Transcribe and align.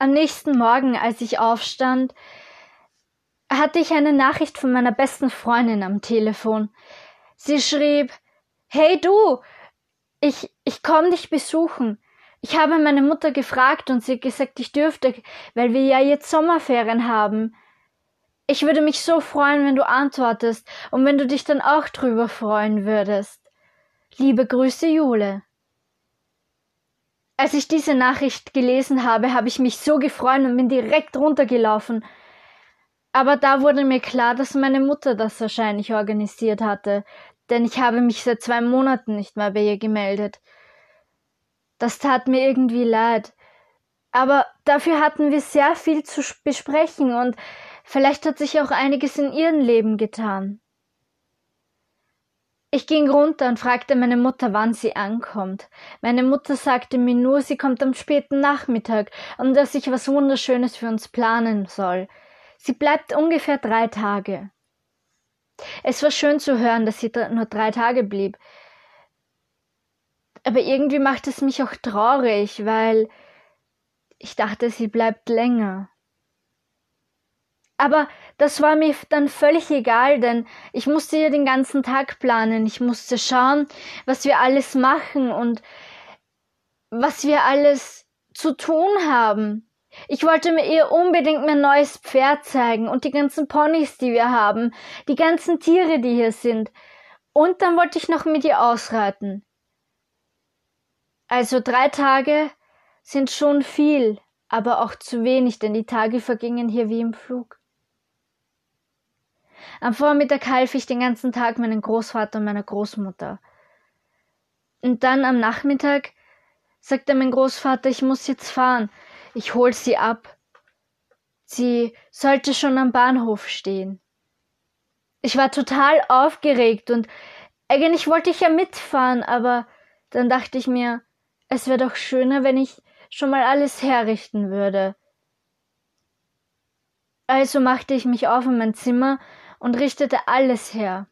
Am 0.00 0.12
nächsten 0.12 0.56
Morgen, 0.56 0.96
als 0.96 1.20
ich 1.20 1.40
aufstand, 1.40 2.14
hatte 3.50 3.80
ich 3.80 3.90
eine 3.90 4.12
Nachricht 4.12 4.56
von 4.56 4.70
meiner 4.70 4.92
besten 4.92 5.28
Freundin 5.28 5.82
am 5.82 6.00
Telefon. 6.00 6.70
Sie 7.36 7.60
schrieb 7.60 8.12
Hey 8.68 9.00
du, 9.00 9.40
ich, 10.20 10.52
ich 10.62 10.84
komm 10.84 11.10
dich 11.10 11.30
besuchen. 11.30 12.00
Ich 12.40 12.56
habe 12.56 12.78
meine 12.78 13.02
Mutter 13.02 13.32
gefragt 13.32 13.90
und 13.90 14.04
sie 14.04 14.20
gesagt, 14.20 14.60
ich 14.60 14.70
dürfte, 14.70 15.14
weil 15.54 15.72
wir 15.72 15.82
ja 15.82 15.98
jetzt 15.98 16.30
Sommerferien 16.30 17.08
haben. 17.08 17.56
Ich 18.46 18.62
würde 18.62 18.82
mich 18.82 19.00
so 19.00 19.20
freuen, 19.20 19.66
wenn 19.66 19.74
du 19.74 19.84
antwortest 19.84 20.68
und 20.92 21.04
wenn 21.04 21.18
du 21.18 21.26
dich 21.26 21.42
dann 21.42 21.60
auch 21.60 21.88
drüber 21.88 22.28
freuen 22.28 22.86
würdest. 22.86 23.42
Liebe 24.16 24.46
Grüße, 24.46 24.86
Jule. 24.86 25.42
Als 27.40 27.54
ich 27.54 27.68
diese 27.68 27.94
Nachricht 27.94 28.52
gelesen 28.52 29.04
habe, 29.04 29.32
habe 29.32 29.46
ich 29.46 29.60
mich 29.60 29.78
so 29.78 30.00
gefreut 30.00 30.40
und 30.40 30.56
bin 30.56 30.68
direkt 30.68 31.16
runtergelaufen. 31.16 32.04
Aber 33.12 33.36
da 33.36 33.62
wurde 33.62 33.84
mir 33.84 34.00
klar, 34.00 34.34
dass 34.34 34.54
meine 34.54 34.80
Mutter 34.80 35.14
das 35.14 35.40
wahrscheinlich 35.40 35.94
organisiert 35.94 36.60
hatte, 36.60 37.04
denn 37.48 37.64
ich 37.64 37.78
habe 37.78 38.00
mich 38.00 38.24
seit 38.24 38.42
zwei 38.42 38.60
Monaten 38.60 39.14
nicht 39.14 39.36
mehr 39.36 39.52
bei 39.52 39.62
ihr 39.62 39.78
gemeldet. 39.78 40.40
Das 41.78 42.00
tat 42.00 42.26
mir 42.26 42.40
irgendwie 42.48 42.82
leid. 42.82 43.34
Aber 44.10 44.44
dafür 44.64 45.00
hatten 45.00 45.30
wir 45.30 45.40
sehr 45.40 45.76
viel 45.76 46.02
zu 46.02 46.22
besprechen 46.42 47.14
und 47.14 47.36
vielleicht 47.84 48.26
hat 48.26 48.38
sich 48.38 48.60
auch 48.60 48.72
einiges 48.72 49.16
in 49.16 49.32
ihrem 49.32 49.60
Leben 49.60 49.96
getan. 49.96 50.60
Ich 52.70 52.86
ging 52.86 53.08
runter 53.08 53.48
und 53.48 53.58
fragte 53.58 53.96
meine 53.96 54.18
Mutter, 54.18 54.52
wann 54.52 54.74
sie 54.74 54.94
ankommt. 54.94 55.70
Meine 56.02 56.22
Mutter 56.22 56.54
sagte 56.54 56.98
mir 56.98 57.14
nur, 57.14 57.40
sie 57.40 57.56
kommt 57.56 57.82
am 57.82 57.94
späten 57.94 58.40
Nachmittag 58.40 59.10
und 59.38 59.54
dass 59.54 59.74
ich 59.74 59.90
was 59.90 60.08
Wunderschönes 60.08 60.76
für 60.76 60.88
uns 60.88 61.08
planen 61.08 61.64
soll. 61.64 62.08
Sie 62.58 62.74
bleibt 62.74 63.14
ungefähr 63.16 63.56
drei 63.56 63.86
Tage. 63.86 64.50
Es 65.82 66.02
war 66.02 66.10
schön 66.10 66.40
zu 66.40 66.58
hören, 66.58 66.84
dass 66.84 67.00
sie 67.00 67.10
nur 67.30 67.46
drei 67.46 67.70
Tage 67.70 68.04
blieb. 68.04 68.36
Aber 70.44 70.60
irgendwie 70.60 70.98
macht 70.98 71.26
es 71.26 71.40
mich 71.40 71.62
auch 71.62 71.74
traurig, 71.74 72.66
weil 72.66 73.08
ich 74.18 74.36
dachte, 74.36 74.70
sie 74.70 74.88
bleibt 74.88 75.28
länger. 75.30 75.88
Aber 77.78 78.08
das 78.38 78.60
war 78.60 78.74
mir 78.74 78.94
dann 79.08 79.28
völlig 79.28 79.70
egal, 79.70 80.18
denn 80.18 80.46
ich 80.72 80.86
musste 80.88 81.16
ja 81.16 81.30
den 81.30 81.46
ganzen 81.46 81.82
Tag 81.82 82.18
planen. 82.18 82.66
Ich 82.66 82.80
musste 82.80 83.16
schauen, 83.18 83.68
was 84.04 84.24
wir 84.24 84.40
alles 84.40 84.74
machen 84.74 85.30
und 85.30 85.62
was 86.90 87.24
wir 87.24 87.44
alles 87.44 88.06
zu 88.34 88.56
tun 88.56 88.90
haben. 89.08 89.70
Ich 90.08 90.24
wollte 90.24 90.52
mir 90.52 90.66
ihr 90.66 90.90
unbedingt 90.90 91.46
mein 91.46 91.60
neues 91.60 91.96
Pferd 91.98 92.44
zeigen 92.44 92.88
und 92.88 93.04
die 93.04 93.10
ganzen 93.12 93.46
Ponys, 93.48 93.96
die 93.96 94.12
wir 94.12 94.30
haben, 94.30 94.74
die 95.08 95.14
ganzen 95.14 95.60
Tiere, 95.60 96.00
die 96.00 96.14
hier 96.14 96.32
sind. 96.32 96.70
Und 97.32 97.62
dann 97.62 97.76
wollte 97.76 97.98
ich 97.98 98.08
noch 98.08 98.24
mit 98.24 98.44
ihr 98.44 98.60
ausreiten. 98.60 99.44
Also 101.28 101.60
drei 101.60 101.88
Tage 101.88 102.50
sind 103.02 103.30
schon 103.30 103.62
viel, 103.62 104.18
aber 104.48 104.82
auch 104.82 104.94
zu 104.96 105.22
wenig, 105.22 105.58
denn 105.58 105.74
die 105.74 105.86
Tage 105.86 106.20
vergingen 106.20 106.68
hier 106.68 106.88
wie 106.88 107.00
im 107.00 107.14
Flug. 107.14 107.57
Am 109.80 109.94
Vormittag 109.94 110.46
half 110.46 110.74
ich 110.74 110.86
den 110.86 111.00
ganzen 111.00 111.32
Tag 111.32 111.58
meinem 111.58 111.80
Großvater 111.80 112.38
und 112.38 112.44
meiner 112.44 112.62
Großmutter. 112.62 113.40
Und 114.80 115.02
dann 115.02 115.24
am 115.24 115.40
Nachmittag 115.40 116.12
sagte 116.80 117.14
mein 117.14 117.30
Großvater, 117.30 117.88
ich 117.88 118.02
muss 118.02 118.26
jetzt 118.26 118.50
fahren. 118.50 118.90
Ich 119.34 119.54
hol 119.54 119.72
sie 119.72 119.96
ab. 119.96 120.36
Sie 121.44 121.96
sollte 122.10 122.54
schon 122.54 122.78
am 122.78 122.92
Bahnhof 122.92 123.48
stehen. 123.48 124.00
Ich 125.20 125.36
war 125.36 125.50
total 125.50 126.00
aufgeregt 126.08 126.90
und 126.90 127.08
eigentlich 127.68 128.06
wollte 128.06 128.30
ich 128.30 128.40
ja 128.40 128.48
mitfahren, 128.48 129.22
aber 129.22 129.66
dann 130.10 130.28
dachte 130.28 130.58
ich 130.58 130.66
mir, 130.66 131.02
es 131.48 131.66
wäre 131.66 131.78
doch 131.78 131.96
schöner, 131.96 132.44
wenn 132.44 132.56
ich 132.56 132.82
schon 133.10 133.30
mal 133.30 133.42
alles 133.42 133.82
herrichten 133.82 134.50
würde. 134.50 134.94
Also 137.26 137.60
machte 137.60 137.94
ich 137.94 138.04
mich 138.04 138.28
auf 138.28 138.46
in 138.46 138.58
mein 138.58 138.74
Zimmer 138.74 139.18
und 139.58 139.78
richtete 139.78 140.18
alles 140.26 140.74
her. 140.74 141.06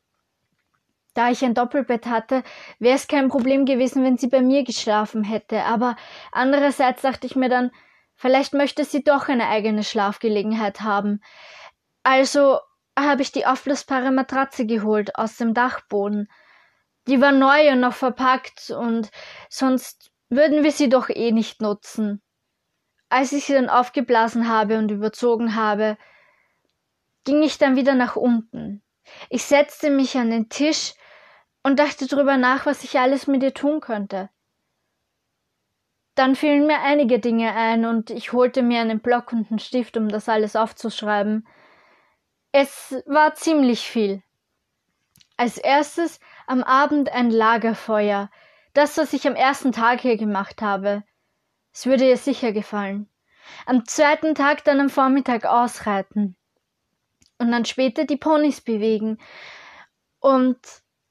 Da 1.15 1.31
ich 1.31 1.43
ein 1.43 1.55
Doppelbett 1.55 2.07
hatte, 2.07 2.43
wäre 2.79 2.97
es 2.97 3.09
kein 3.09 3.29
Problem 3.29 3.65
gewesen, 3.65 4.05
wenn 4.05 4.19
sie 4.19 4.29
bei 4.29 4.43
mir 4.43 4.65
geschlafen 4.65 5.25
hätte, 5.25 5.63
aber 5.65 5.97
andererseits 6.31 7.03
dachte 7.03 7.27
ich 7.27 7.37
mir 7.37 7.49
dann, 7.49 7.71
vielleicht 8.17 8.53
möchte 8.53 8.85
sie 8.85 9.03
doch 9.03 9.29
eine 9.29 9.49
eigene 9.49 9.83
Schlafgelegenheit 9.83 10.83
haben. 10.83 11.23
Also 12.03 12.59
habe 12.99 13.23
ich 13.23 13.33
die 13.33 13.47
aufblasbare 13.47 14.11
Matratze 14.11 14.67
geholt 14.67 15.17
aus 15.17 15.37
dem 15.37 15.55
Dachboden. 15.55 16.29
Die 17.07 17.21
war 17.21 17.33
neu 17.33 17.73
und 17.73 17.81
noch 17.81 17.95
verpackt 17.95 18.71
und 18.71 19.11
sonst 19.49 20.11
würden 20.29 20.65
wir 20.65 20.73
sie 20.73 20.89
doch 20.89 21.09
eh 21.09 21.33
nicht 21.33 21.61
nutzen. 21.63 22.21
Als 23.09 23.33
ich 23.33 23.45
sie 23.45 23.55
dann 23.55 23.69
aufgeblasen 23.69 24.49
habe 24.49 24.79
und 24.79 24.91
überzogen 24.91 25.55
habe, 25.55 25.97
ging 27.27 27.43
ich 27.43 27.59
dann 27.59 27.77
wieder 27.77 27.95
nach 27.95 28.17
unten. 28.17 28.83
Ich 29.29 29.45
setzte 29.45 29.91
mich 29.91 30.17
an 30.17 30.31
den 30.31 30.49
Tisch 30.49 30.95
und 31.63 31.79
dachte 31.79 32.07
drüber 32.07 32.39
nach, 32.39 32.65
was 32.65 32.85
ich 32.85 32.99
alles 32.99 33.27
mit 33.27 33.43
ihr 33.43 33.53
tun 33.53 33.81
könnte. 33.81 34.31
Dann 36.15 36.35
fielen 36.35 36.67
mir 36.67 36.81
einige 36.81 37.19
Dinge 37.19 37.53
ein 37.55 37.85
und 37.85 38.11
ich 38.11 38.33
holte 38.33 38.63
mir 38.63 38.81
einen 38.81 39.01
Block 39.01 39.33
und 39.33 39.51
einen 39.51 39.59
Stift, 39.59 39.99
um 39.99 40.09
das 40.09 40.31
alles 40.31 40.57
aufzuschreiben. 40.57 41.47
Es 42.53 42.95
war 43.07 43.35
ziemlich 43.35 43.81
viel. 43.81 44.23
Als 45.37 45.59
erstes 45.59 46.21
am 46.47 46.63
Abend 46.63 47.13
ein 47.13 47.31
Lagerfeuer, 47.31 48.31
das, 48.73 48.97
was 48.97 49.13
ich 49.13 49.27
am 49.27 49.35
ersten 49.35 49.73
Tag 49.73 50.01
hier 50.01 50.17
gemacht 50.17 50.63
habe. 50.63 51.03
Es 51.75 51.85
würde 51.85 52.09
ihr 52.09 52.17
sicher 52.17 52.53
gefallen. 52.53 53.11
Am 53.67 53.85
zweiten 53.85 54.35
Tag 54.35 54.65
dann 54.65 54.81
am 54.81 54.89
Vormittag 54.89 55.45
ausreiten 55.45 56.36
und 57.39 57.51
dann 57.51 57.65
später 57.65 58.05
die 58.05 58.17
Ponys 58.17 58.61
bewegen 58.61 59.19
und 60.21 60.59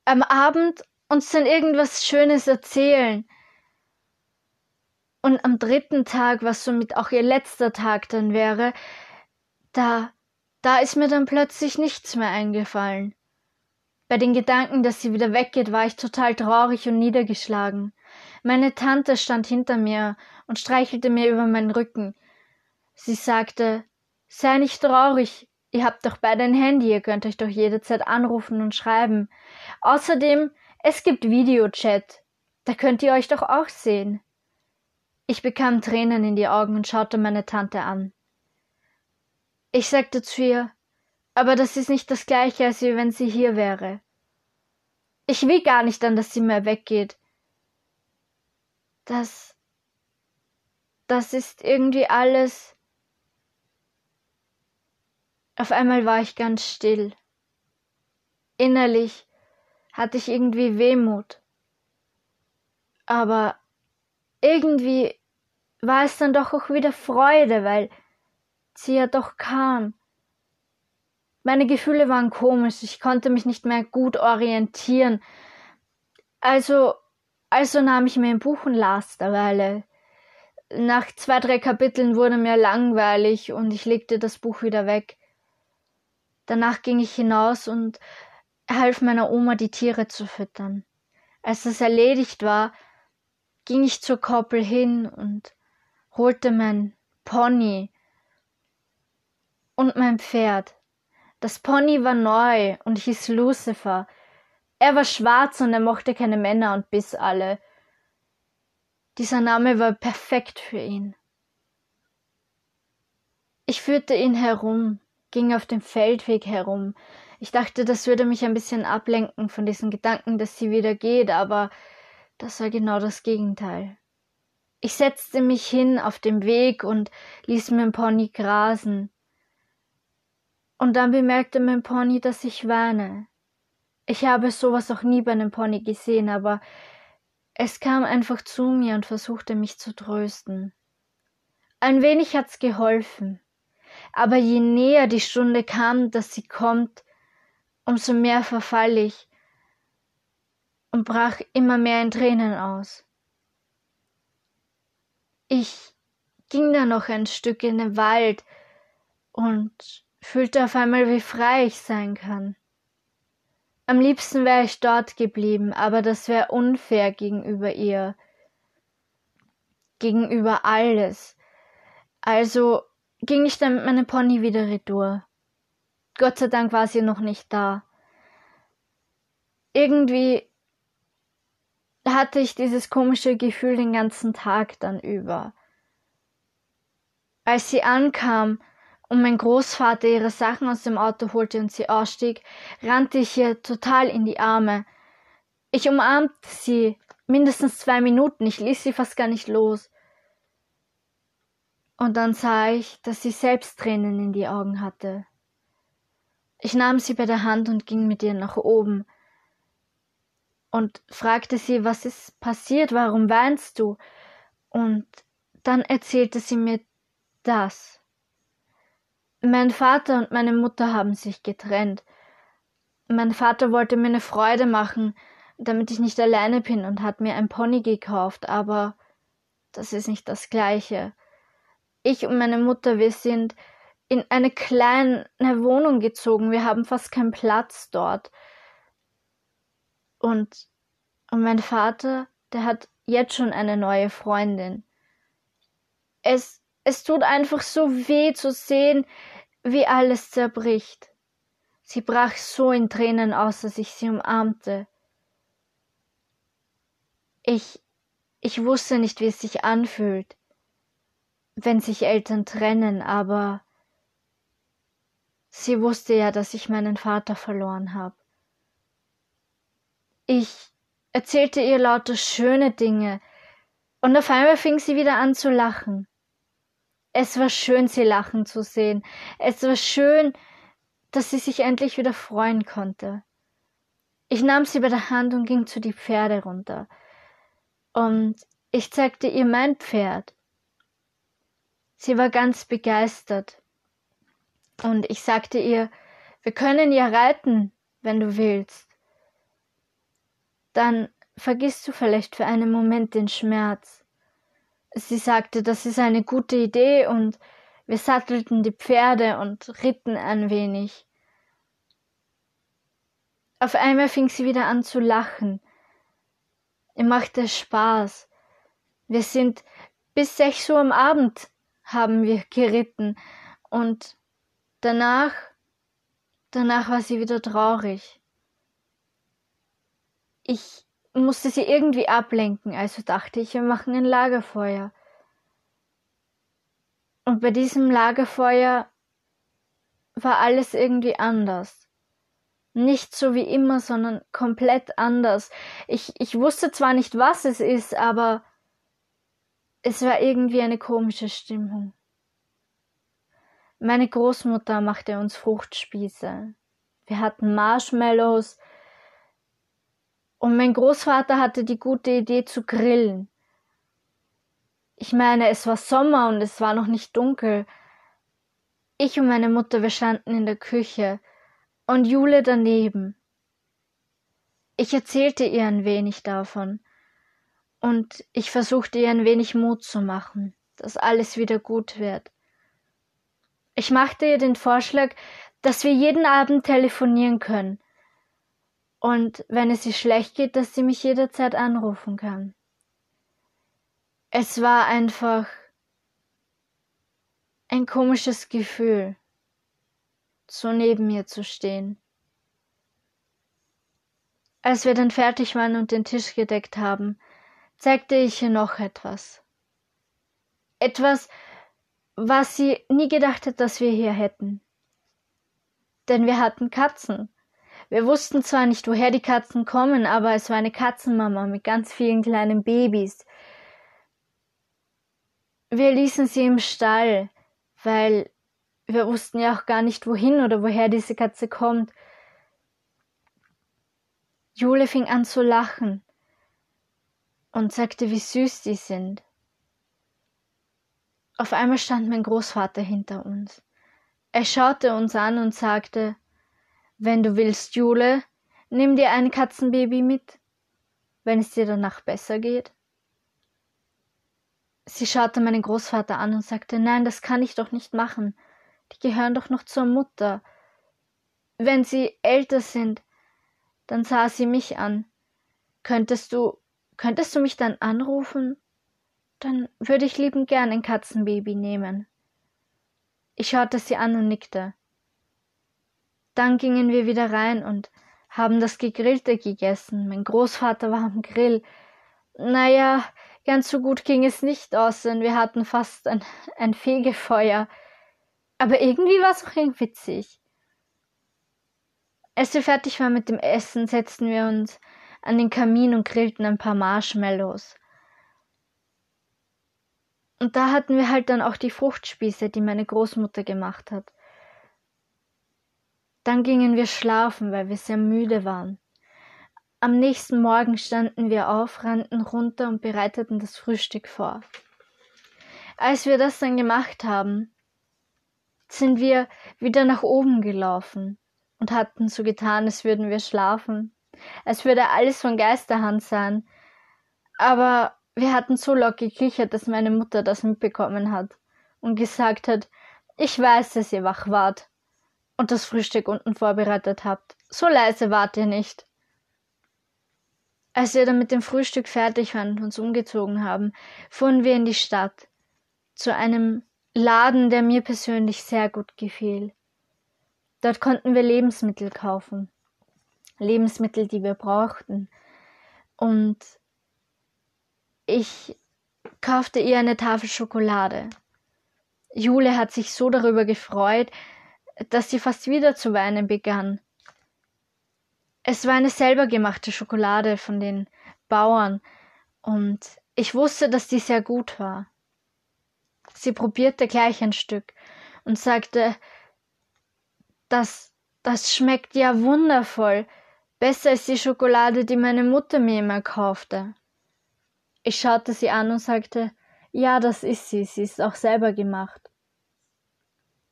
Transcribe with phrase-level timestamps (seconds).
[0.06, 3.28] am Abend uns dann irgendwas Schönes erzählen.
[5.22, 8.74] Und am dritten Tag, was somit auch ihr letzter Tag dann wäre,
[9.72, 10.12] da,
[10.62, 13.16] da ist mir dann plötzlich nichts mehr eingefallen.
[14.08, 17.92] Bei den Gedanken, dass sie wieder weggeht, war ich total traurig und niedergeschlagen.
[18.44, 20.16] Meine Tante stand hinter mir
[20.46, 22.14] und streichelte mir über meinen Rücken.
[22.94, 23.84] Sie sagte,
[24.28, 28.62] sei nicht traurig, Ihr habt doch beide ein Handy, ihr könnt euch doch jederzeit anrufen
[28.62, 29.30] und schreiben.
[29.82, 30.52] Außerdem,
[30.84, 32.24] es gibt Videochat.
[32.64, 34.22] Da könnt ihr euch doch auch sehen.
[35.28, 38.14] Ich bekam Tränen in die Augen und schaute meine Tante an.
[39.72, 40.72] Ich sagte zu ihr,
[41.34, 44.00] aber das ist nicht das gleiche, als wenn sie hier wäre.
[45.28, 47.18] Ich will gar nicht dann, dass sie mehr weggeht.
[49.06, 49.56] Das,
[51.08, 52.76] das ist irgendwie alles,
[55.58, 57.14] auf einmal war ich ganz still.
[58.58, 59.26] Innerlich
[59.94, 61.42] hatte ich irgendwie Wehmut.
[63.06, 63.56] Aber
[64.42, 65.16] irgendwie
[65.82, 67.90] war es dann doch auch wieder Freude, weil
[68.74, 69.94] sie ja doch kam.
[71.44, 75.22] Meine Gefühle waren komisch, ich konnte mich nicht mehr gut orientieren.
[76.42, 76.96] Also,
[77.50, 79.84] also nahm ich mir ein Buch und las derweile.
[80.74, 85.18] Nach zwei, drei Kapiteln wurde mir langweilig und ich legte das Buch wieder weg.
[86.46, 88.00] Danach ging ich hinaus und
[88.70, 90.84] half meiner Oma, die Tiere zu füttern.
[91.42, 92.74] Als das erledigt war,
[93.66, 95.56] ging ich zur Koppel hin und
[96.12, 97.92] holte mein Pony
[99.76, 100.76] und mein Pferd.
[101.40, 104.08] Das Pony war neu und hieß Lucifer.
[104.80, 107.60] Er war schwarz und er mochte keine Männer und biss alle.
[109.18, 111.16] Dieser Name war perfekt für ihn.
[113.66, 115.00] Ich führte ihn herum,
[115.36, 116.96] ging auf dem Feldweg herum.
[117.42, 121.30] Ich dachte, das würde mich ein bisschen ablenken von diesen Gedanken, dass sie wieder geht,
[121.30, 121.70] aber
[122.38, 123.98] das war genau das Gegenteil.
[124.80, 127.12] Ich setzte mich hin auf dem Weg und
[127.48, 129.10] ließ mein Pony grasen.
[130.78, 133.28] Und dann bemerkte mein Pony, dass ich weine.
[134.06, 136.62] Ich habe sowas auch nie bei einem Pony gesehen, aber
[137.56, 140.72] es kam einfach zu mir und versuchte mich zu trösten.
[141.82, 143.42] Ein wenig hat's geholfen,
[144.14, 147.04] aber je näher die Stunde kam, dass sie kommt,
[147.86, 149.28] umso mehr verfall ich
[150.92, 153.06] und brach immer mehr in Tränen aus.
[155.48, 155.94] Ich
[156.50, 158.44] ging dann noch ein Stück in den Wald
[159.32, 162.56] und fühlte auf einmal, wie frei ich sein kann.
[163.88, 168.16] Am liebsten wäre ich dort geblieben, aber das wäre unfair gegenüber ihr,
[170.00, 171.36] gegenüber alles.
[172.22, 172.82] Also
[173.26, 175.26] ging ich dann mit meinem Pony wieder retour.
[176.18, 177.84] Gott sei Dank war sie noch nicht da.
[179.74, 180.50] Irgendwie
[182.08, 185.54] hatte ich dieses komische Gefühl den ganzen Tag dann über.
[187.44, 188.62] Als sie ankam
[189.10, 192.42] und mein Großvater ihre Sachen aus dem Auto holte und sie ausstieg,
[192.82, 194.86] rannte ich ihr total in die Arme.
[195.72, 196.98] Ich umarmte sie
[197.28, 199.90] mindestens zwei Minuten, ich ließ sie fast gar nicht los.
[201.98, 205.26] Und dann sah ich, dass sie selbst Tränen in die Augen hatte.
[206.60, 209.06] Ich nahm sie bei der Hand und ging mit ihr nach oben
[210.72, 213.98] und fragte sie, was ist passiert, warum weinst du?
[214.70, 215.06] Und
[215.64, 216.82] dann erzählte sie mir
[217.44, 218.02] das.
[219.42, 222.04] Mein Vater und meine Mutter haben sich getrennt.
[223.08, 225.16] Mein Vater wollte mir eine Freude machen,
[225.58, 228.98] damit ich nicht alleine bin und hat mir ein Pony gekauft, aber
[229.72, 231.14] das ist nicht das gleiche.
[232.08, 233.56] Ich und meine Mutter, wir sind
[234.10, 236.52] in eine kleine Wohnung gezogen.
[236.52, 238.32] Wir haben fast keinen Platz dort.
[240.20, 240.68] Und,
[241.32, 244.84] und mein Vater, der hat jetzt schon eine neue Freundin.
[246.22, 249.08] Es, es tut einfach so weh zu sehen,
[249.64, 251.10] wie alles zerbricht.
[251.82, 254.86] Sie brach so in Tränen aus, dass ich sie umarmte.
[257.42, 257.82] Ich,
[258.42, 260.38] ich wusste nicht, wie es sich anfühlt,
[261.66, 263.62] wenn sich Eltern trennen, aber
[265.50, 268.16] sie wusste ja, dass ich meinen Vater verloren habe.
[270.28, 270.72] Ich
[271.12, 273.22] erzählte ihr lauter schöne Dinge,
[274.06, 276.08] und auf einmal fing sie wieder an zu lachen.
[277.12, 279.04] Es war schön, sie lachen zu sehen.
[279.40, 280.34] Es war schön,
[281.10, 283.24] dass sie sich endlich wieder freuen konnte.
[284.30, 286.88] Ich nahm sie bei der Hand und ging zu die Pferde runter.
[287.94, 288.36] Und
[288.70, 290.35] ich zeigte ihr mein Pferd.
[292.06, 293.62] Sie war ganz begeistert.
[294.84, 295.90] Und ich sagte ihr,
[296.44, 297.72] wir können ja reiten,
[298.02, 298.88] wenn du willst
[300.76, 301.08] dann
[301.38, 304.04] vergisst du vielleicht für einen Moment den Schmerz.
[304.94, 307.40] Sie sagte, das ist eine gute Idee und
[307.88, 311.06] wir sattelten die Pferde und ritten ein wenig.
[313.60, 315.62] Auf einmal fing sie wieder an zu lachen.
[316.96, 318.28] Ihr machte Spaß.
[319.08, 319.64] Wir sind
[320.14, 321.50] bis sechs Uhr am Abend
[321.86, 323.16] haben wir geritten
[323.70, 324.18] und
[324.82, 325.34] danach,
[326.52, 328.20] danach war sie wieder traurig.
[330.44, 334.92] Ich musste sie irgendwie ablenken, also dachte ich, wir machen ein Lagerfeuer.
[337.24, 338.88] Und bei diesem Lagerfeuer
[340.16, 341.88] war alles irgendwie anders.
[342.74, 345.50] Nicht so wie immer, sondern komplett anders.
[345.88, 348.44] Ich, ich wusste zwar nicht, was es ist, aber
[349.86, 351.94] es war irgendwie eine komische Stimmung.
[353.78, 356.56] Meine Großmutter machte uns Fruchtspieße.
[357.06, 358.58] Wir hatten Marshmallows,
[360.40, 363.30] und mein Großvater hatte die gute Idee zu grillen.
[364.96, 367.68] Ich meine, es war Sommer und es war noch nicht dunkel.
[368.98, 371.20] Ich und meine Mutter, wir standen in der Küche
[371.86, 373.16] und Jule daneben.
[374.78, 376.80] Ich erzählte ihr ein wenig davon
[377.86, 382.32] und ich versuchte ihr ein wenig Mut zu machen, dass alles wieder gut wird.
[383.76, 385.14] Ich machte ihr den Vorschlag,
[385.62, 387.80] dass wir jeden Abend telefonieren können
[389.00, 392.56] und wenn es ihr schlecht geht, dass sie mich jederzeit anrufen kann.
[394.32, 395.46] Es war einfach
[397.68, 399.16] ein komisches Gefühl,
[400.48, 402.02] so neben mir zu stehen.
[404.64, 407.20] Als wir dann fertig waren und den Tisch gedeckt haben,
[407.78, 409.44] zeigte ich ihr noch etwas.
[410.80, 411.30] Etwas,
[412.16, 414.62] was sie nie gedacht hat, dass wir hier hätten.
[416.08, 417.30] Denn wir hatten Katzen.
[417.90, 421.94] Wir wussten zwar nicht, woher die Katzen kommen, aber es war eine Katzenmama mit ganz
[421.94, 423.26] vielen kleinen Babys.
[425.70, 427.30] Wir ließen sie im Stall,
[427.84, 428.32] weil
[428.88, 431.92] wir wussten ja auch gar nicht, wohin oder woher diese Katze kommt.
[434.54, 436.05] Jule fing an zu lachen
[437.56, 439.24] und sagte, wie süß die sind.
[441.38, 443.64] Auf einmal stand mein Großvater hinter uns.
[444.34, 446.18] Er schaute uns an und sagte,
[446.98, 448.22] wenn du willst, Jule,
[448.70, 450.38] nimm dir ein Katzenbaby mit,
[451.24, 452.74] wenn es dir danach besser geht.
[454.86, 458.38] Sie schaute meinen Großvater an und sagte, nein, das kann ich doch nicht machen.
[458.92, 460.44] Die gehören doch noch zur Mutter.
[461.58, 463.02] Wenn sie älter sind,
[463.88, 465.06] dann sah sie mich an.
[465.84, 466.60] Könntest du,
[466.98, 468.58] könntest du mich dann anrufen?
[469.40, 472.08] Dann würde ich liebend gern ein Katzenbaby nehmen.
[473.36, 474.74] Ich schaute sie an und nickte.
[476.36, 477.90] Dann gingen wir wieder rein und
[478.30, 480.08] haben das Gegrillte gegessen.
[480.08, 481.64] Mein Großvater war am Grill.
[482.38, 483.04] Naja,
[483.46, 486.24] ganz so gut ging es nicht aus, denn wir hatten fast ein,
[486.58, 487.68] ein Fegefeuer.
[488.58, 490.40] Aber irgendwie war es auch irgendwie witzig.
[492.36, 494.80] Als wir fertig waren mit dem Essen, setzten wir uns
[495.26, 497.76] an den Kamin und grillten ein paar Marshmallows.
[500.40, 504.12] Und da hatten wir halt dann auch die Fruchtspieße, die meine Großmutter gemacht hat.
[506.24, 508.78] Dann gingen wir schlafen, weil wir sehr müde waren.
[509.80, 514.42] Am nächsten Morgen standen wir auf, rannten runter und bereiteten das Frühstück vor.
[515.78, 517.56] Als wir das dann gemacht haben,
[518.68, 521.18] sind wir wieder nach oben gelaufen
[521.60, 523.95] und hatten so getan, als würden wir schlafen,
[524.44, 526.48] als würde alles von Geisterhand sein.
[527.38, 531.38] Aber wir hatten so laut gekichert, dass meine Mutter das mitbekommen hat
[531.82, 532.70] und gesagt hat,
[533.18, 534.70] ich weiß, dass ihr wach wart
[535.38, 537.36] und das Frühstück unten vorbereitet habt.
[537.50, 538.88] So leise wart ihr nicht.
[540.74, 543.72] Als wir dann mit dem Frühstück fertig waren und uns umgezogen haben,
[544.10, 545.28] fuhren wir in die Stadt
[545.94, 549.54] zu einem Laden, der mir persönlich sehr gut gefiel.
[550.62, 552.52] Dort konnten wir Lebensmittel kaufen.
[553.40, 555.10] Lebensmittel, die wir brauchten.
[555.98, 556.38] Und
[558.06, 558.58] ich
[559.22, 561.10] kaufte ihr eine Tafel Schokolade.
[562.14, 564.12] Jule hat sich so darüber gefreut,
[564.90, 566.80] dass sie fast wieder zu weinen begann.
[568.44, 570.88] Es war eine selber gemachte Schokolade von den
[571.28, 571.82] Bauern
[572.42, 572.80] und
[573.16, 574.88] ich wusste, dass die sehr gut war.
[576.14, 577.74] Sie probierte gleich ein Stück
[578.24, 578.96] und sagte,
[580.48, 583.08] das, das schmeckt ja wundervoll,
[583.60, 586.74] besser als die Schokolade, die meine Mutter mir immer kaufte.
[587.84, 589.32] Ich schaute sie an und sagte,
[589.72, 592.10] ja, das ist sie, sie ist auch selber gemacht.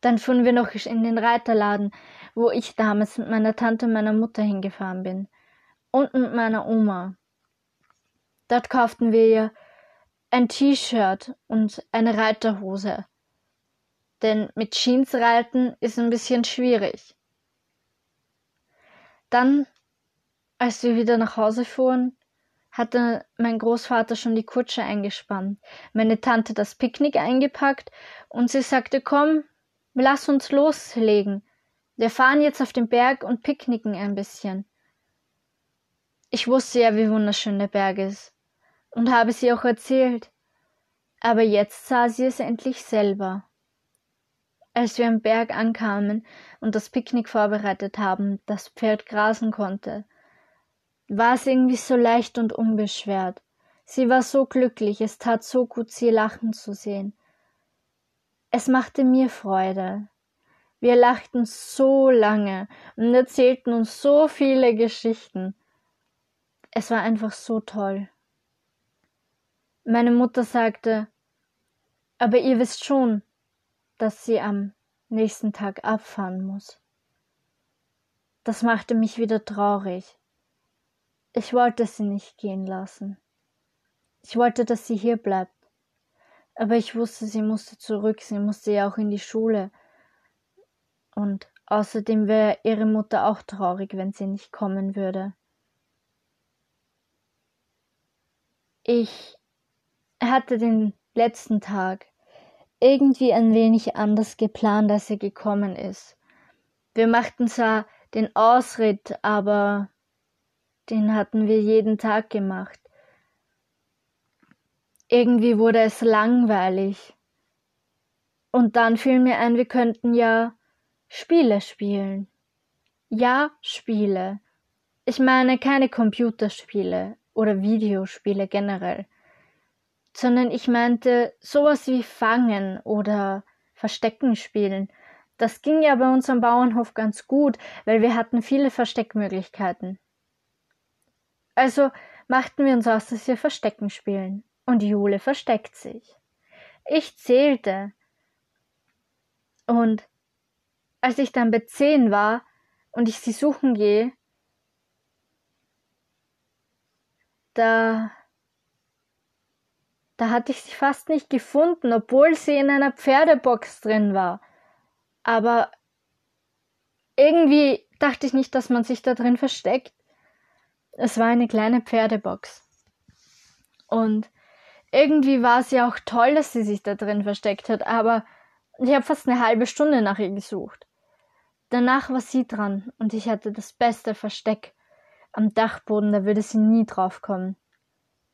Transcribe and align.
Dann 0.01 0.17
fuhren 0.17 0.43
wir 0.43 0.53
noch 0.53 0.73
in 0.73 1.03
den 1.03 1.17
Reiterladen, 1.17 1.91
wo 2.35 2.49
ich 2.49 2.75
damals 2.75 3.17
mit 3.17 3.29
meiner 3.29 3.55
Tante 3.55 3.85
und 3.85 3.93
meiner 3.93 4.13
Mutter 4.13 4.41
hingefahren 4.41 5.03
bin. 5.03 5.27
Und 5.91 6.13
mit 6.13 6.33
meiner 6.33 6.67
Oma. 6.67 7.15
Dort 8.47 8.69
kauften 8.69 9.11
wir 9.11 9.27
ihr 9.27 9.51
ein 10.29 10.49
T-Shirt 10.49 11.35
und 11.47 11.85
eine 11.91 12.17
Reiterhose. 12.17 13.05
Denn 14.21 14.49
mit 14.55 14.71
Jeans 14.71 15.13
reiten 15.13 15.75
ist 15.79 15.99
ein 15.99 16.09
bisschen 16.09 16.43
schwierig. 16.43 17.15
Dann, 19.29 19.67
als 20.63 20.81
wir 20.83 20.95
wieder 20.95 21.17
nach 21.17 21.37
Hause 21.37 21.65
fuhren, 21.65 22.17
hatte 22.71 23.25
mein 23.37 23.59
Großvater 23.59 24.15
schon 24.15 24.35
die 24.35 24.45
Kutsche 24.45 24.83
eingespannt, 24.83 25.59
meine 25.93 26.19
Tante 26.19 26.53
das 26.53 26.75
Picknick 26.75 27.17
eingepackt 27.17 27.91
und 28.29 28.49
sie 28.49 28.63
sagte, 28.63 28.99
komm, 28.99 29.43
Lass 29.95 30.27
uns 30.27 30.51
loslegen. 30.51 31.43
Wir 31.97 32.09
fahren 32.09 32.41
jetzt 32.41 32.61
auf 32.61 32.73
den 32.73 32.87
Berg 32.89 33.23
und 33.23 33.43
picknicken 33.43 33.93
ein 33.93 34.15
bisschen. 34.15 34.65
Ich 36.31 36.47
wusste 36.47 36.79
ja, 36.79 36.95
wie 36.95 37.11
wunderschön 37.11 37.59
der 37.59 37.67
Berg 37.67 37.99
ist 37.99 38.33
und 38.89 39.11
habe 39.11 39.31
sie 39.33 39.53
auch 39.53 39.63
erzählt. 39.63 40.31
Aber 41.19 41.43
jetzt 41.43 41.87
sah 41.87 42.09
sie 42.09 42.25
es 42.25 42.39
endlich 42.39 42.83
selber. 42.83 43.47
Als 44.73 44.97
wir 44.97 45.07
am 45.07 45.21
Berg 45.21 45.55
ankamen 45.55 46.25
und 46.59 46.73
das 46.73 46.89
Picknick 46.89 47.29
vorbereitet 47.29 47.99
haben, 47.99 48.41
das 48.47 48.69
Pferd 48.69 49.05
grasen 49.05 49.51
konnte, 49.51 50.05
war 51.17 51.35
es 51.35 51.47
irgendwie 51.47 51.75
so 51.75 51.95
leicht 51.95 52.37
und 52.37 52.53
unbeschwert. 52.53 53.41
Sie 53.85 54.09
war 54.09 54.21
so 54.21 54.45
glücklich, 54.45 55.01
es 55.01 55.17
tat 55.17 55.43
so 55.43 55.65
gut, 55.65 55.91
sie 55.91 56.09
lachen 56.09 56.53
zu 56.53 56.73
sehen. 56.73 57.13
Es 58.49 58.67
machte 58.67 59.03
mir 59.03 59.29
Freude. 59.29 60.07
Wir 60.79 60.95
lachten 60.95 61.45
so 61.45 62.09
lange 62.09 62.67
und 62.95 63.13
erzählten 63.13 63.73
uns 63.73 64.01
so 64.01 64.27
viele 64.27 64.75
Geschichten. 64.75 65.55
Es 66.71 66.91
war 66.91 67.01
einfach 67.01 67.31
so 67.31 67.59
toll. 67.59 68.09
Meine 69.85 70.11
Mutter 70.11 70.43
sagte, 70.43 71.07
aber 72.17 72.37
ihr 72.37 72.59
wisst 72.59 72.85
schon, 72.85 73.21
dass 73.97 74.25
sie 74.25 74.39
am 74.39 74.73
nächsten 75.09 75.53
Tag 75.53 75.83
abfahren 75.83 76.43
muss. 76.43 76.79
Das 78.43 78.63
machte 78.63 78.95
mich 78.95 79.17
wieder 79.17 79.45
traurig. 79.45 80.17
Ich 81.33 81.53
wollte 81.53 81.87
sie 81.87 82.03
nicht 82.03 82.37
gehen 82.37 82.67
lassen. 82.67 83.17
Ich 84.21 84.37
wollte, 84.37 84.65
dass 84.65 84.87
sie 84.87 84.95
hier 84.95 85.17
bleibt. 85.17 85.51
Aber 86.55 86.75
ich 86.75 86.95
wusste, 86.95 87.25
sie 87.25 87.41
musste 87.41 87.77
zurück, 87.77 88.21
sie 88.21 88.37
musste 88.37 88.71
ja 88.71 88.87
auch 88.87 88.97
in 88.97 89.09
die 89.09 89.19
Schule. 89.19 89.71
Und 91.15 91.51
außerdem 91.65 92.27
wäre 92.27 92.59
ihre 92.63 92.85
Mutter 92.85 93.27
auch 93.27 93.41
traurig, 93.41 93.95
wenn 93.95 94.13
sie 94.13 94.27
nicht 94.27 94.51
kommen 94.51 94.95
würde. 94.95 95.33
Ich 98.83 99.35
hatte 100.21 100.57
den 100.59 100.93
letzten 101.15 101.61
Tag 101.61 102.05
irgendwie 102.79 103.33
ein 103.33 103.53
wenig 103.53 103.95
anders 103.95 104.37
geplant, 104.37 104.91
als 104.91 105.09
er 105.09 105.17
gekommen 105.17 105.75
ist. 105.75 106.17
Wir 106.93 107.07
machten 107.07 107.47
zwar 107.47 107.87
den 108.13 108.35
Ausritt, 108.35 109.17
aber 109.23 109.89
den 110.89 111.13
hatten 111.15 111.47
wir 111.47 111.61
jeden 111.61 111.97
Tag 111.97 112.29
gemacht. 112.29 112.79
Irgendwie 115.07 115.57
wurde 115.57 115.79
es 115.79 116.01
langweilig. 116.01 117.13
Und 118.51 118.75
dann 118.75 118.97
fiel 118.97 119.19
mir 119.19 119.37
ein, 119.39 119.55
wir 119.55 119.65
könnten 119.65 120.13
ja 120.13 120.55
Spiele 121.07 121.61
spielen. 121.61 122.27
Ja, 123.09 123.51
Spiele. 123.61 124.39
Ich 125.05 125.19
meine 125.19 125.57
keine 125.57 125.89
Computerspiele 125.89 127.17
oder 127.33 127.61
Videospiele 127.61 128.47
generell, 128.47 129.05
sondern 130.15 130.49
ich 130.49 130.67
meinte 130.67 131.33
sowas 131.39 131.87
wie 131.87 132.03
Fangen 132.03 132.79
oder 132.81 133.43
Verstecken 133.73 134.35
spielen. 134.35 134.89
Das 135.37 135.61
ging 135.61 135.81
ja 135.81 135.95
bei 135.95 136.11
uns 136.13 136.29
am 136.29 136.41
Bauernhof 136.41 136.93
ganz 136.93 137.27
gut, 137.27 137.57
weil 137.85 138.01
wir 138.01 138.15
hatten 138.15 138.41
viele 138.41 138.71
Versteckmöglichkeiten. 138.71 139.99
Also 141.55 141.91
machten 142.27 142.65
wir 142.65 142.73
uns 142.73 142.87
aus, 142.87 143.07
dass 143.07 143.27
wir 143.27 143.37
Verstecken 143.37 143.89
spielen. 143.89 144.43
Und 144.65 144.81
Jule 144.81 145.19
versteckt 145.19 145.75
sich. 145.75 146.15
Ich 146.85 147.17
zählte. 147.17 147.91
Und 149.67 150.07
als 151.01 151.17
ich 151.17 151.31
dann 151.31 151.51
bei 151.51 151.59
zehn 151.59 152.11
war 152.11 152.45
und 152.91 153.09
ich 153.09 153.19
sie 153.19 153.33
suchen 153.33 153.73
gehe, 153.73 154.13
da 157.53 158.11
da 160.17 160.29
hatte 160.29 160.51
ich 160.51 160.61
sie 160.61 160.73
fast 160.73 161.09
nicht 161.09 161.29
gefunden, 161.29 161.91
obwohl 161.91 162.35
sie 162.35 162.55
in 162.55 162.69
einer 162.69 162.91
Pferdebox 162.91 163.81
drin 163.81 164.13
war. 164.13 164.41
Aber 165.23 165.71
irgendwie 167.15 167.85
dachte 167.99 168.27
ich 168.27 168.33
nicht, 168.33 168.53
dass 168.55 168.69
man 168.69 168.83
sich 168.83 169.01
da 169.01 169.15
drin 169.15 169.37
versteckt. 169.37 169.93
Es 170.95 171.17
war 171.17 171.27
eine 171.27 171.47
kleine 171.47 171.81
Pferdebox. 171.81 172.67
Und 173.87 174.29
irgendwie 174.91 175.41
war 175.41 175.59
es 175.59 175.71
ja 175.71 175.87
auch 175.87 175.97
toll, 176.05 176.35
dass 176.35 176.53
sie 176.53 176.63
sich 176.63 176.83
da 176.83 176.95
drin 176.95 177.23
versteckt 177.23 177.69
hat, 177.69 177.85
aber 177.85 178.25
ich 178.79 178.91
habe 178.93 179.03
fast 179.03 179.27
eine 179.27 179.43
halbe 179.43 179.65
Stunde 179.65 180.01
nach 180.01 180.19
ihr 180.19 180.29
gesucht. 180.29 180.87
Danach 181.69 182.11
war 182.11 182.21
sie 182.21 182.47
dran 182.47 182.91
und 182.99 183.13
ich 183.13 183.27
hatte 183.27 183.51
das 183.51 183.73
beste 183.73 184.13
Versteck 184.13 184.73
am 185.31 185.53
Dachboden, 185.53 186.11
da 186.11 186.25
würde 186.25 186.43
sie 186.43 186.59
nie 186.59 186.85
drauf 186.85 187.21
kommen. 187.21 187.55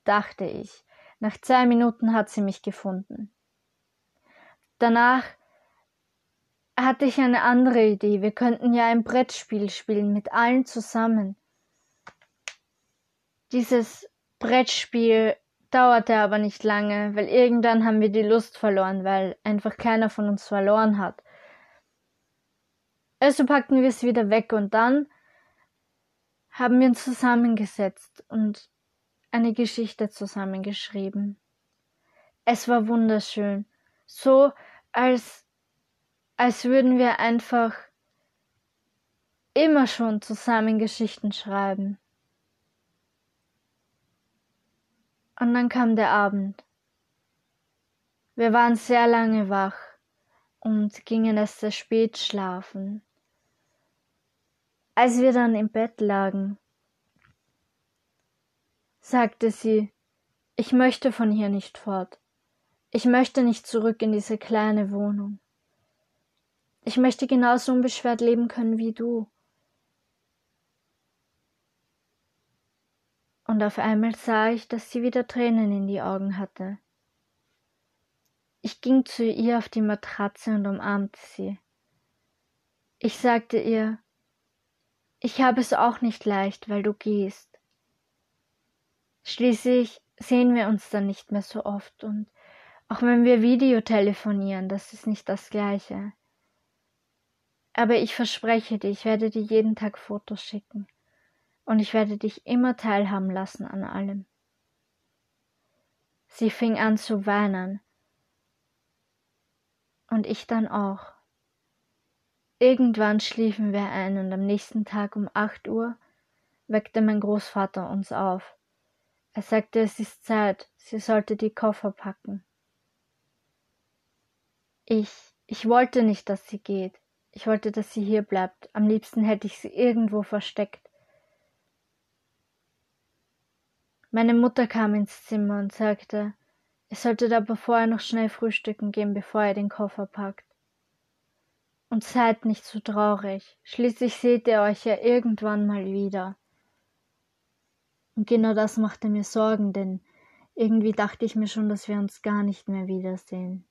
Dachte 0.04 0.44
ich. 0.44 0.84
Nach 1.20 1.38
zwei 1.40 1.66
Minuten 1.66 2.14
hat 2.14 2.30
sie 2.30 2.42
mich 2.42 2.62
gefunden. 2.62 3.34
Danach 4.78 5.24
hatte 6.78 7.06
ich 7.06 7.20
eine 7.20 7.42
andere 7.42 7.86
Idee. 7.86 8.22
Wir 8.22 8.32
könnten 8.32 8.74
ja 8.74 8.88
ein 8.88 9.04
Brettspiel 9.04 9.70
spielen 9.70 10.14
mit 10.14 10.32
allen 10.34 10.66
zusammen. 10.66 11.36
Dieses 13.52 14.08
Brettspiel 14.40 15.36
dauerte 15.72 16.16
aber 16.16 16.38
nicht 16.38 16.64
lange, 16.64 17.16
weil 17.16 17.28
irgendwann 17.28 17.86
haben 17.86 18.02
wir 18.02 18.10
die 18.10 18.24
Lust 18.24 18.58
verloren, 18.58 19.04
weil 19.04 19.38
einfach 19.44 19.78
keiner 19.78 20.10
von 20.10 20.28
uns 20.28 20.48
verloren 20.48 20.98
hat. 20.98 21.22
Also 23.20 23.46
packten 23.46 23.82
wir 23.82 23.90
es 23.90 24.04
wieder 24.04 24.30
weg 24.30 24.54
und 24.54 24.74
dann 24.74 25.08
haben 26.52 26.80
wir 26.80 26.88
uns 26.88 27.04
zusammengesetzt 27.04 28.24
und 28.30 28.70
eine 29.32 29.54
Geschichte 29.54 30.10
zusammengeschrieben. 30.10 31.40
Es 32.46 32.68
war 32.68 32.88
wunderschön, 32.88 33.66
so 34.06 34.52
als 34.92 35.46
als 36.40 36.64
würden 36.64 36.98
wir 36.98 37.20
einfach 37.20 37.76
immer 39.54 39.88
schon 39.88 40.22
zusammen 40.22 40.80
Geschichten 40.80 41.34
schreiben. 41.34 42.00
Und 45.40 45.54
dann 45.54 45.70
kam 45.70 45.96
der 45.96 46.10
Abend. 46.10 46.64
Wir 48.36 48.52
waren 48.54 48.76
sehr 48.76 49.08
lange 49.08 49.50
wach 49.50 49.78
und 50.60 51.06
gingen 51.06 51.38
erst 51.38 51.62
sehr 51.62 51.72
spät 51.72 52.18
schlafen. 52.18 53.02
Als 54.96 55.20
wir 55.20 55.32
dann 55.32 55.56
im 55.56 55.70
Bett 55.70 56.02
lagen, 56.02 56.58
sagte 59.00 59.50
sie, 59.50 59.94
ich 60.58 60.74
möchte 60.74 61.14
von 61.14 61.32
hier 61.32 61.48
nicht 61.48 61.78
fort. 61.78 62.20
Ich 62.92 63.06
möchte 63.06 63.44
nicht 63.44 63.66
zurück 63.66 64.02
in 64.02 64.12
diese 64.12 64.38
kleine 64.38 64.92
Wohnung. 64.92 65.40
Ich 66.84 66.98
möchte 66.98 67.28
genauso 67.28 67.72
unbeschwert 67.72 68.20
leben 68.20 68.50
können 68.50 68.78
wie 68.78 68.92
du. 68.92 69.30
Und 73.50 73.64
auf 73.64 73.80
einmal 73.80 74.14
sah 74.14 74.52
ich, 74.52 74.68
dass 74.68 74.92
sie 74.92 75.02
wieder 75.02 75.26
Tränen 75.26 75.72
in 75.72 75.88
die 75.88 76.04
Augen 76.04 76.38
hatte. 76.38 76.78
Ich 78.62 78.80
ging 78.80 79.06
zu 79.06 79.26
ihr 79.26 79.58
auf 79.58 79.70
die 79.70 79.82
Matratze 79.82 80.52
und 80.52 80.68
umarmte 80.68 81.20
sie. 81.20 81.58
Ich 83.00 83.18
sagte 83.18 83.60
ihr, 83.60 83.98
ich 85.20 85.42
habe 85.42 85.62
es 85.62 85.74
auch 85.74 86.02
nicht 86.02 86.26
leicht, 86.26 86.70
weil 86.70 86.84
du 86.84 86.94
gehst. 86.94 87.60
Schließlich 89.24 90.00
sehen 90.20 90.54
wir 90.54 90.68
uns 90.68 90.92
dann 90.92 91.08
nicht 91.08 91.32
mehr 91.32 91.42
so 91.42 91.66
oft 91.66 92.04
und 92.04 92.28
auch 92.88 93.02
wenn 93.02 93.24
wir 93.24 93.42
Videotelefonieren, 93.42 94.70
das 94.70 94.94
ist 94.94 95.08
nicht 95.08 95.28
das 95.28 95.50
gleiche. 95.50 96.14
Aber 97.74 97.96
ich 97.96 98.14
verspreche 98.14 98.78
dir, 98.78 98.92
ich 98.92 99.06
werde 99.06 99.32
dir 99.32 99.42
jeden 99.42 99.76
Tag 99.76 99.98
Fotos 99.98 100.44
schicken. 100.44 100.88
Und 101.70 101.78
ich 101.78 101.94
werde 101.94 102.18
dich 102.18 102.48
immer 102.48 102.78
teilhaben 102.78 103.30
lassen 103.30 103.64
an 103.64 103.84
allem. 103.84 104.26
Sie 106.26 106.50
fing 106.50 106.80
an 106.80 106.98
zu 106.98 107.28
weinen. 107.28 107.80
Und 110.10 110.26
ich 110.26 110.48
dann 110.48 110.68
auch. 110.68 111.14
Irgendwann 112.58 113.20
schliefen 113.20 113.72
wir 113.72 113.84
ein 113.84 114.18
und 114.18 114.34
am 114.34 114.48
nächsten 114.48 114.84
Tag 114.84 115.16
um 115.16 115.30
acht 115.36 115.68
Uhr 115.68 115.96
weckte 116.66 117.02
mein 117.02 117.20
Großvater 117.20 117.88
uns 117.88 118.12
auf. 118.12 118.58
Er 119.34 119.44
sagte, 119.44 119.82
es 119.82 120.00
ist 120.00 120.26
Zeit, 120.26 120.72
sie 120.76 120.98
sollte 120.98 121.36
die 121.36 121.54
Koffer 121.54 121.92
packen. 121.92 122.44
Ich, 124.86 125.12
ich 125.46 125.70
wollte 125.70 126.02
nicht, 126.02 126.30
dass 126.30 126.48
sie 126.48 126.58
geht. 126.58 127.00
Ich 127.30 127.46
wollte, 127.46 127.72
dass 127.72 127.94
sie 127.94 128.04
hier 128.04 128.24
bleibt. 128.24 128.74
Am 128.74 128.88
liebsten 128.88 129.24
hätte 129.24 129.46
ich 129.46 129.60
sie 129.60 129.72
irgendwo 129.72 130.24
versteckt. 130.24 130.89
Meine 134.12 134.34
Mutter 134.34 134.66
kam 134.66 134.96
ins 134.96 135.26
Zimmer 135.26 135.60
und 135.60 135.72
sagte, 135.72 136.34
ihr 136.90 136.98
solltet 136.98 137.32
aber 137.32 137.56
vorher 137.56 137.86
noch 137.86 138.00
schnell 138.00 138.30
frühstücken 138.30 138.92
gehen, 138.92 139.14
bevor 139.14 139.44
ihr 139.44 139.54
den 139.54 139.70
Koffer 139.70 140.08
packt. 140.08 140.46
Und 141.90 142.04
seid 142.04 142.46
nicht 142.46 142.66
so 142.66 142.80
traurig. 142.80 143.58
Schließlich 143.64 144.16
seht 144.16 144.48
ihr 144.48 144.62
euch 144.62 144.86
ja 144.86 144.98
irgendwann 144.98 145.68
mal 145.68 145.86
wieder. 145.86 146.38
Und 148.16 148.28
genau 148.28 148.54
das 148.54 148.78
machte 148.78 149.10
mir 149.10 149.24
Sorgen, 149.24 149.74
denn 149.74 150.02
irgendwie 150.56 150.92
dachte 150.92 151.26
ich 151.26 151.36
mir 151.36 151.48
schon, 151.48 151.70
dass 151.70 151.88
wir 151.88 151.98
uns 151.98 152.22
gar 152.22 152.44
nicht 152.44 152.68
mehr 152.68 152.88
wiedersehen. 152.88 153.66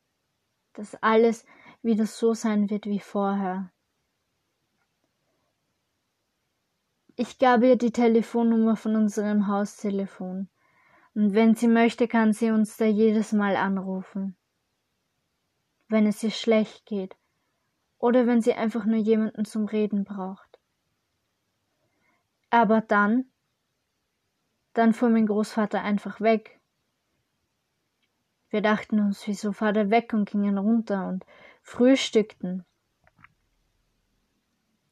Dass 0.73 0.95
alles 1.03 1.45
wieder 1.83 2.07
so 2.07 2.33
sein 2.33 2.71
wird 2.71 2.87
wie 2.87 3.01
vorher. 3.01 3.71
Ich 7.21 7.41
gab 7.41 7.65
ihr 7.65 7.75
die 7.75 7.91
Telefonnummer 7.91 8.77
von 8.77 8.95
unserem 8.95 9.49
Haustelefon. 9.49 10.49
Und 11.17 11.35
wenn 11.35 11.57
sie 11.57 11.67
möchte, 11.67 12.07
kann 12.07 12.33
sie 12.33 12.53
uns 12.53 12.77
da 12.77 12.85
jedes 12.85 13.33
Mal 13.33 13.57
anrufen. 13.57 14.37
Wenn 15.89 16.07
es 16.07 16.23
ihr 16.23 16.31
schlecht 16.31 16.87
geht. 16.87 17.17
Oder 17.99 18.29
wenn 18.29 18.41
sie 18.41 18.55
einfach 18.55 18.85
nur 18.85 18.99
jemanden 18.99 19.45
zum 19.45 19.65
Reden 19.65 20.05
braucht. 20.05 20.61
Aber 22.51 22.83
dann, 22.83 23.25
dann 24.73 24.93
fuhr 24.93 25.09
mein 25.09 25.27
Großvater 25.27 25.83
einfach 25.83 26.21
weg. 26.21 26.61
Wir 28.49 28.63
dachten 28.63 29.01
uns, 29.01 29.27
wieso 29.27 29.51
fahrt 29.51 29.77
er 29.77 29.91
weg 29.91 30.13
und 30.13 30.31
gingen 30.31 30.57
runter 30.57 31.09
und 31.09 31.27
frühstückten. 31.63 32.65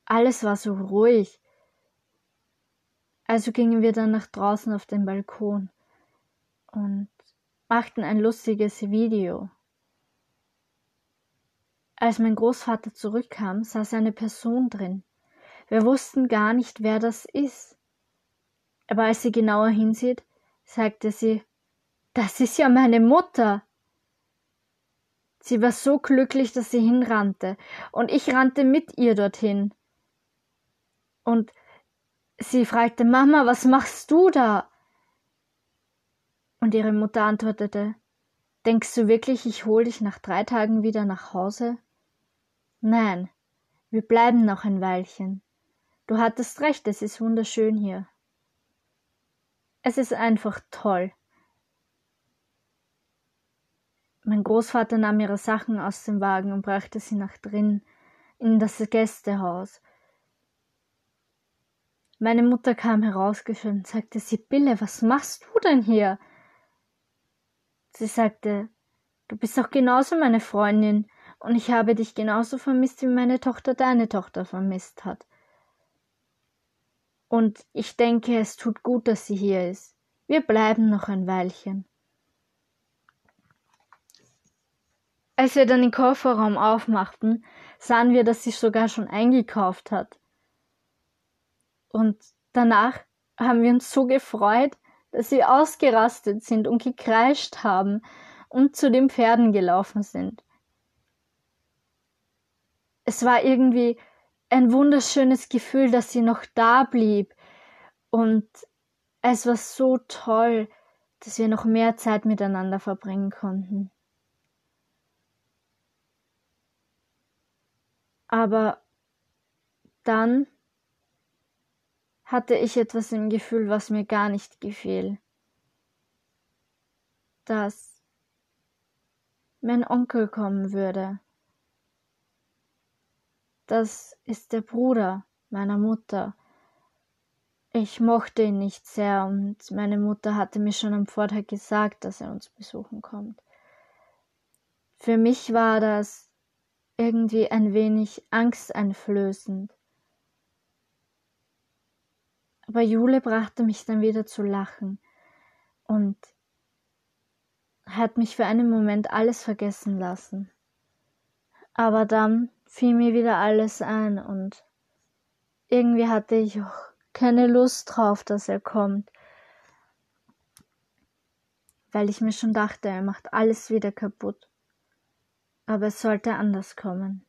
Alles 0.07 0.43
war 0.43 0.57
so 0.57 0.75
ruhig. 0.75 1.41
Also 3.27 3.53
gingen 3.53 3.83
wir 3.83 3.93
dann 3.93 4.11
nach 4.11 4.27
draußen 4.27 4.73
auf 4.73 4.87
den 4.87 5.05
Balkon 5.05 5.71
und 6.73 7.09
machten 7.69 8.05
ein 8.05 8.21
lustiges 8.21 8.83
Video. 8.83 9.51
Als 11.97 12.19
mein 12.19 12.35
Großvater 12.35 12.93
zurückkam, 12.93 13.65
saß 13.65 13.95
eine 13.95 14.13
Person 14.13 14.69
drin. 14.69 15.03
Wir 15.69 15.83
wussten 15.83 16.29
gar 16.29 16.53
nicht, 16.53 16.83
wer 16.83 16.99
das 16.99 17.25
ist. 17.25 17.77
Aber 18.87 19.05
als 19.05 19.23
sie 19.23 19.33
genauer 19.33 19.69
hinsieht, 19.69 20.23
sagte 20.65 21.11
sie, 21.11 21.43
das 22.15 22.39
ist 22.39 22.59
ja 22.59 22.69
meine 22.69 23.01
Mutter. 23.01 23.63
Sie 25.41 25.61
war 25.63 25.73
so 25.73 25.99
glücklich, 25.99 26.53
dass 26.53 26.71
sie 26.71 26.81
hinrannte, 26.81 27.57
und 27.93 28.11
ich 28.11 28.33
rannte 28.33 28.65
mit 28.65 28.97
ihr 28.99 29.15
dorthin. 29.15 29.73
Und 31.25 31.53
sie 32.39 32.67
fragte 32.67 33.05
Mama, 33.05 33.47
was 33.47 33.65
machst 33.65 34.11
du 34.11 34.31
da? 34.31 34.69
Und 36.61 36.75
ihre 36.75 36.93
Mutter 36.93 37.23
antwortete 37.23 37.95
Denkst 38.65 38.95
du 38.95 39.07
wirklich, 39.07 39.47
ich 39.47 39.65
hol 39.65 39.85
dich 39.85 40.01
nach 40.01 40.19
drei 40.19 40.43
Tagen 40.43 40.83
wieder 40.83 41.05
nach 41.05 41.33
Hause? 41.33 41.79
Nein, 42.81 43.31
wir 43.91 44.03
bleiben 44.03 44.45
noch 44.45 44.65
ein 44.65 44.81
Weilchen. 44.81 45.43
Du 46.09 46.19
hattest 46.19 46.61
recht, 46.61 46.89
es 46.89 47.03
ist 47.03 47.21
wunderschön 47.21 47.77
hier. 47.77 48.09
Es 49.83 49.99
ist 49.99 50.13
einfach 50.13 50.61
toll. 50.73 51.13
Mein 54.25 54.43
Großvater 54.43 54.99
nahm 54.99 55.21
ihre 55.21 55.39
Sachen 55.39 55.79
aus 55.79 56.03
dem 56.03 56.21
Wagen 56.21 56.53
und 56.53 56.63
brachte 56.63 56.99
sie 56.99 57.15
nach 57.15 57.37
drin 57.39 57.83
in 58.39 58.59
das 58.59 58.79
Gästehaus. 58.91 59.81
Meine 62.19 62.43
Mutter 62.43 62.75
kam 62.75 63.03
herausgeschön 63.03 63.79
und 63.79 63.87
sagte, 63.87 64.21
Sibylle, 64.21 64.81
was 64.81 65.03
machst 65.03 65.45
du 65.45 65.61
denn 65.61 65.83
hier? 65.83 66.19
Sie 67.91 68.07
sagte, 68.07 68.71
du 69.29 69.37
bist 69.37 69.59
doch 69.59 69.71
genauso 69.71 70.19
meine 70.19 70.41
Freundin 70.41 71.07
und 71.39 71.57
ich 71.57 71.71
habe 71.71 71.95
dich 71.95 72.15
genauso 72.15 72.57
vermisst, 72.57 73.03
wie 73.03 73.07
meine 73.07 73.39
Tochter 73.39 73.75
deine 73.75 74.09
Tochter 74.09 74.47
vermisst 74.47 75.05
hat. 75.05 75.27
Und 77.29 77.67
ich 77.73 77.97
denke, 77.97 78.39
es 78.39 78.57
tut 78.57 78.83
gut, 78.83 79.09
dass 79.09 79.27
sie 79.27 79.37
hier 79.37 79.69
ist. 79.69 79.95
Wir 80.27 80.41
bleiben 80.41 80.89
noch 80.89 81.09
ein 81.09 81.27
Weilchen. 81.27 81.87
Als 85.37 85.55
wir 85.55 85.67
dann 85.67 85.83
den 85.83 85.91
Kofferraum 85.91 86.57
aufmachten, 86.57 87.45
sahen 87.79 88.15
wir, 88.15 88.25
dass 88.25 88.43
sie 88.43 88.53
sogar 88.53 88.89
schon 88.89 89.07
eingekauft 89.07 89.91
hat. 89.91 90.19
Und 91.97 92.23
danach 92.53 93.01
haben 93.39 93.63
wir 93.63 93.71
uns 93.71 93.91
so 93.91 94.05
gefreut, 94.05 94.77
dass 95.13 95.31
sie 95.31 95.43
ausgerastet 95.43 96.45
sind 96.45 96.69
und 96.69 96.83
gekreischt 96.83 97.65
haben 97.65 98.03
und 98.51 98.77
zu 98.77 98.91
den 98.91 99.09
Pferden 99.09 99.51
gelaufen 99.51 100.03
sind. 100.03 100.45
Es 103.07 103.25
war 103.25 103.43
irgendwie 103.43 103.99
ein 104.51 104.73
wunderschönes 104.73 105.49
Gefühl, 105.49 105.91
dass 105.91 106.13
sie 106.13 106.21
noch 106.21 106.45
da 106.55 106.85
blieb 106.85 107.35
und 108.11 108.47
es 109.23 109.47
war 109.47 109.57
so 109.57 109.97
toll, 109.97 110.69
dass 111.21 111.39
wir 111.39 111.49
noch 111.49 111.65
mehr 111.65 111.97
Zeit 111.97 112.27
miteinander 112.27 112.79
verbringen 112.79 113.31
konnten. 113.31 113.91
Aber 118.29 118.83
dann 120.05 120.47
hatte 122.27 122.57
ich 122.57 122.77
etwas 122.77 123.13
im 123.13 123.31
Gefühl, 123.31 123.69
was 123.69 123.89
mir 123.89 124.05
gar 124.05 124.29
nicht 124.29 124.61
gefiel. 124.61 125.19
Dass 127.45 128.03
mein 129.61 129.87
Onkel 129.87 130.29
kommen 130.29 130.73
würde. 130.73 131.21
Das 133.67 134.17
ist 134.25 134.53
der 134.53 134.61
Bruder 134.61 135.25
meiner 135.51 135.79
Mutter. 135.79 136.35
Ich 137.73 138.01
mochte 138.01 138.43
ihn 138.43 138.59
nicht 138.59 138.87
sehr 138.87 139.27
und 139.27 139.71
meine 139.71 139.99
Mutter 139.99 140.35
hatte 140.35 140.59
mir 140.59 140.73
schon 140.73 140.95
am 140.95 141.07
Vortag 141.07 141.47
gesagt, 141.47 142.05
dass 142.05 142.21
er 142.21 142.31
uns 142.31 142.49
besuchen 142.49 143.03
kommt. 143.03 143.41
Für 144.97 145.19
mich 145.19 145.53
war 145.53 145.79
das 145.79 146.31
irgendwie 146.97 147.51
ein 147.51 147.75
wenig 147.75 148.25
angsteinflößend. 148.31 149.76
Aber 152.67 152.81
Jule 152.81 153.21
brachte 153.21 153.63
mich 153.63 153.85
dann 153.85 154.01
wieder 154.01 154.27
zu 154.27 154.43
lachen 154.43 154.99
und 155.85 156.17
hat 157.87 158.17
mich 158.17 158.37
für 158.37 158.45
einen 158.45 158.69
Moment 158.69 159.11
alles 159.11 159.43
vergessen 159.43 159.99
lassen. 159.99 160.51
Aber 161.75 162.05
dann 162.05 162.51
fiel 162.65 162.95
mir 162.95 163.13
wieder 163.13 163.37
alles 163.37 163.83
ein 163.83 164.19
und 164.19 164.65
irgendwie 165.69 166.09
hatte 166.09 166.35
ich 166.35 166.61
auch 166.61 166.93
keine 167.13 167.47
Lust 167.47 167.91
drauf, 167.95 168.25
dass 168.25 168.49
er 168.49 168.61
kommt, 168.61 169.11
weil 171.93 172.11
ich 172.11 172.21
mir 172.21 172.33
schon 172.33 172.53
dachte, 172.53 172.89
er 172.89 173.03
macht 173.03 173.33
alles 173.33 173.71
wieder 173.71 173.93
kaputt 173.93 174.49
aber 175.67 175.89
es 175.89 176.01
sollte 176.01 176.35
anders 176.35 176.77
kommen. 176.77 177.26